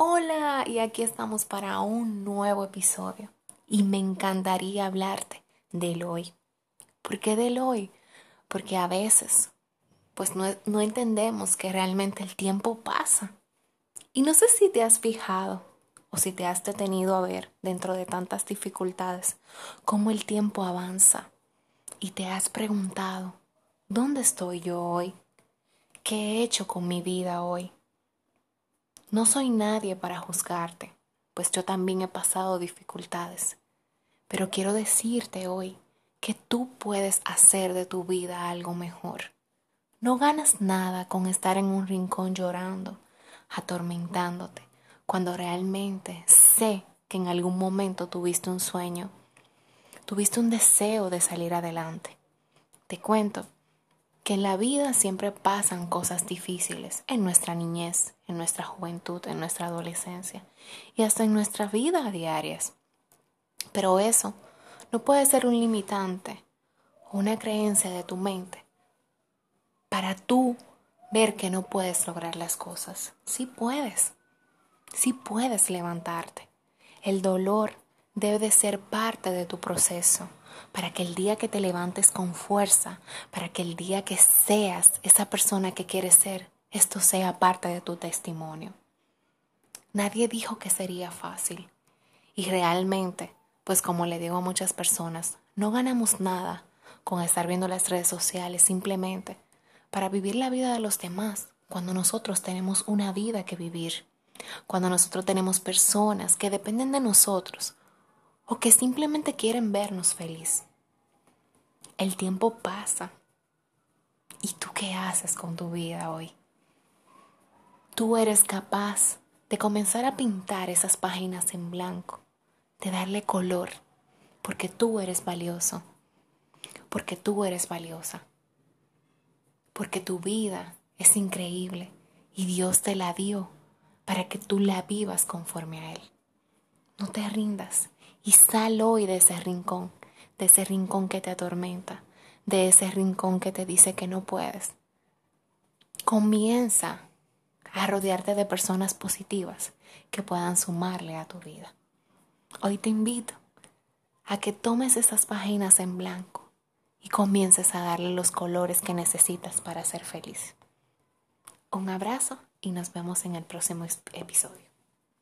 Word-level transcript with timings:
Hola, 0.00 0.62
y 0.64 0.78
aquí 0.78 1.02
estamos 1.02 1.44
para 1.44 1.80
un 1.80 2.22
nuevo 2.22 2.62
episodio. 2.62 3.30
Y 3.66 3.82
me 3.82 3.98
encantaría 3.98 4.86
hablarte 4.86 5.42
del 5.72 6.04
hoy. 6.04 6.34
¿Por 7.02 7.18
qué 7.18 7.34
del 7.34 7.58
hoy? 7.58 7.90
Porque 8.46 8.76
a 8.76 8.86
veces, 8.86 9.50
pues 10.14 10.36
no, 10.36 10.54
no 10.66 10.80
entendemos 10.80 11.56
que 11.56 11.72
realmente 11.72 12.22
el 12.22 12.36
tiempo 12.36 12.78
pasa. 12.78 13.32
Y 14.12 14.22
no 14.22 14.34
sé 14.34 14.46
si 14.46 14.68
te 14.68 14.84
has 14.84 15.00
fijado 15.00 15.64
o 16.10 16.16
si 16.16 16.30
te 16.30 16.46
has 16.46 16.62
detenido 16.62 17.16
a 17.16 17.20
ver 17.20 17.50
dentro 17.62 17.94
de 17.94 18.06
tantas 18.06 18.46
dificultades 18.46 19.36
cómo 19.84 20.12
el 20.12 20.24
tiempo 20.26 20.62
avanza 20.62 21.28
y 21.98 22.12
te 22.12 22.26
has 22.26 22.48
preguntado, 22.48 23.34
¿dónde 23.88 24.20
estoy 24.20 24.60
yo 24.60 24.80
hoy? 24.80 25.12
¿Qué 26.04 26.14
he 26.14 26.42
hecho 26.44 26.68
con 26.68 26.86
mi 26.86 27.02
vida 27.02 27.42
hoy? 27.42 27.72
No 29.10 29.24
soy 29.24 29.48
nadie 29.48 29.96
para 29.96 30.18
juzgarte, 30.18 30.92
pues 31.32 31.50
yo 31.50 31.64
también 31.64 32.02
he 32.02 32.08
pasado 32.08 32.58
dificultades. 32.58 33.56
Pero 34.28 34.50
quiero 34.50 34.74
decirte 34.74 35.48
hoy 35.48 35.78
que 36.20 36.34
tú 36.34 36.68
puedes 36.78 37.22
hacer 37.24 37.72
de 37.72 37.86
tu 37.86 38.04
vida 38.04 38.50
algo 38.50 38.74
mejor. 38.74 39.32
No 40.00 40.18
ganas 40.18 40.60
nada 40.60 41.08
con 41.08 41.26
estar 41.26 41.56
en 41.56 41.64
un 41.64 41.86
rincón 41.86 42.34
llorando, 42.34 42.98
atormentándote, 43.48 44.62
cuando 45.06 45.38
realmente 45.38 46.22
sé 46.26 46.84
que 47.08 47.16
en 47.16 47.28
algún 47.28 47.56
momento 47.56 48.08
tuviste 48.08 48.50
un 48.50 48.60
sueño, 48.60 49.08
tuviste 50.04 50.38
un 50.38 50.50
deseo 50.50 51.08
de 51.08 51.22
salir 51.22 51.54
adelante. 51.54 52.18
Te 52.86 53.00
cuento 53.00 53.46
que 54.28 54.34
en 54.34 54.42
la 54.42 54.58
vida 54.58 54.92
siempre 54.92 55.32
pasan 55.32 55.86
cosas 55.86 56.26
difíciles, 56.26 57.02
en 57.06 57.24
nuestra 57.24 57.54
niñez, 57.54 58.12
en 58.26 58.36
nuestra 58.36 58.62
juventud, 58.62 59.26
en 59.26 59.40
nuestra 59.40 59.68
adolescencia 59.68 60.44
y 60.94 61.04
hasta 61.04 61.24
en 61.24 61.32
nuestra 61.32 61.64
vida 61.64 62.10
diarias. 62.10 62.74
Pero 63.72 63.98
eso 63.98 64.34
no 64.92 64.98
puede 64.98 65.24
ser 65.24 65.46
un 65.46 65.58
limitante 65.58 66.44
una 67.10 67.38
creencia 67.38 67.88
de 67.88 68.04
tu 68.04 68.18
mente 68.18 68.62
para 69.88 70.14
tú 70.14 70.58
ver 71.10 71.34
que 71.34 71.48
no 71.48 71.62
puedes 71.62 72.06
lograr 72.06 72.36
las 72.36 72.58
cosas. 72.58 73.14
Sí 73.24 73.46
puedes, 73.46 74.12
sí 74.92 75.14
puedes 75.14 75.70
levantarte. 75.70 76.50
El 77.00 77.22
dolor 77.22 77.76
debe 78.14 78.38
de 78.38 78.50
ser 78.50 78.78
parte 78.78 79.30
de 79.30 79.46
tu 79.46 79.58
proceso 79.58 80.28
para 80.72 80.92
que 80.92 81.02
el 81.02 81.14
día 81.14 81.36
que 81.36 81.48
te 81.48 81.60
levantes 81.60 82.10
con 82.10 82.34
fuerza, 82.34 83.00
para 83.30 83.48
que 83.48 83.62
el 83.62 83.76
día 83.76 84.04
que 84.04 84.16
seas 84.16 85.00
esa 85.02 85.30
persona 85.30 85.72
que 85.72 85.86
quieres 85.86 86.14
ser, 86.14 86.50
esto 86.70 87.00
sea 87.00 87.38
parte 87.38 87.68
de 87.68 87.80
tu 87.80 87.96
testimonio. 87.96 88.72
Nadie 89.92 90.28
dijo 90.28 90.58
que 90.58 90.70
sería 90.70 91.10
fácil. 91.10 91.70
Y 92.34 92.44
realmente, 92.44 93.32
pues 93.64 93.82
como 93.82 94.06
le 94.06 94.18
digo 94.18 94.36
a 94.36 94.42
muchas 94.42 94.72
personas, 94.72 95.38
no 95.56 95.70
ganamos 95.70 96.20
nada 96.20 96.64
con 97.04 97.22
estar 97.22 97.46
viendo 97.46 97.68
las 97.68 97.88
redes 97.88 98.06
sociales 98.06 98.62
simplemente 98.62 99.38
para 99.90 100.08
vivir 100.08 100.34
la 100.34 100.50
vida 100.50 100.72
de 100.72 100.80
los 100.80 100.98
demás 100.98 101.48
cuando 101.68 101.94
nosotros 101.94 102.42
tenemos 102.42 102.84
una 102.86 103.12
vida 103.12 103.44
que 103.44 103.56
vivir, 103.56 104.06
cuando 104.66 104.88
nosotros 104.88 105.24
tenemos 105.24 105.60
personas 105.60 106.36
que 106.36 106.50
dependen 106.50 106.92
de 106.92 107.00
nosotros 107.00 107.74
o 108.48 108.58
que 108.58 108.72
simplemente 108.72 109.36
quieren 109.36 109.72
vernos 109.72 110.14
feliz. 110.14 110.64
El 111.98 112.16
tiempo 112.16 112.58
pasa. 112.58 113.12
¿Y 114.40 114.54
tú 114.54 114.70
qué 114.72 114.94
haces 114.94 115.34
con 115.34 115.54
tu 115.54 115.70
vida 115.70 116.10
hoy? 116.10 116.32
Tú 117.94 118.16
eres 118.16 118.44
capaz 118.44 119.18
de 119.50 119.58
comenzar 119.58 120.06
a 120.06 120.16
pintar 120.16 120.70
esas 120.70 120.96
páginas 120.96 121.52
en 121.52 121.70
blanco, 121.70 122.20
de 122.80 122.90
darle 122.90 123.22
color, 123.22 123.68
porque 124.40 124.68
tú 124.68 124.98
eres 125.00 125.24
valioso, 125.24 125.82
porque 126.88 127.16
tú 127.16 127.44
eres 127.44 127.68
valiosa, 127.68 128.22
porque 129.74 130.00
tu 130.00 130.20
vida 130.20 130.74
es 130.96 131.16
increíble 131.16 131.90
y 132.34 132.46
Dios 132.46 132.80
te 132.80 132.94
la 132.94 133.12
dio 133.12 133.50
para 134.06 134.28
que 134.28 134.38
tú 134.38 134.58
la 134.58 134.82
vivas 134.82 135.26
conforme 135.26 135.80
a 135.80 135.92
Él. 135.92 136.00
No 136.98 137.08
te 137.08 137.28
rindas 137.28 137.90
y 138.22 138.32
sal 138.32 138.80
hoy 138.80 139.06
de 139.06 139.16
ese 139.16 139.38
rincón, 139.40 139.92
de 140.38 140.46
ese 140.46 140.64
rincón 140.64 141.08
que 141.08 141.20
te 141.20 141.30
atormenta, 141.30 142.02
de 142.46 142.68
ese 142.68 142.90
rincón 142.90 143.40
que 143.40 143.52
te 143.52 143.66
dice 143.66 143.94
que 143.94 144.06
no 144.06 144.24
puedes. 144.24 144.72
Comienza 146.04 147.02
a 147.72 147.86
rodearte 147.86 148.34
de 148.34 148.46
personas 148.46 148.94
positivas 148.94 149.72
que 150.10 150.22
puedan 150.22 150.56
sumarle 150.56 151.16
a 151.16 151.26
tu 151.26 151.38
vida. 151.38 151.74
Hoy 152.62 152.78
te 152.78 152.88
invito 152.88 153.34
a 154.24 154.38
que 154.38 154.52
tomes 154.52 154.96
esas 154.96 155.26
páginas 155.26 155.80
en 155.80 155.98
blanco 155.98 156.50
y 157.00 157.08
comiences 157.08 157.74
a 157.74 157.80
darle 157.80 158.10
los 158.10 158.30
colores 158.30 158.80
que 158.80 158.94
necesitas 158.94 159.60
para 159.60 159.84
ser 159.84 160.04
feliz. 160.04 160.54
Un 161.70 161.88
abrazo 161.88 162.38
y 162.60 162.72
nos 162.72 162.92
vemos 162.92 163.24
en 163.24 163.36
el 163.36 163.44
próximo 163.44 163.86
episodio. 164.12 164.67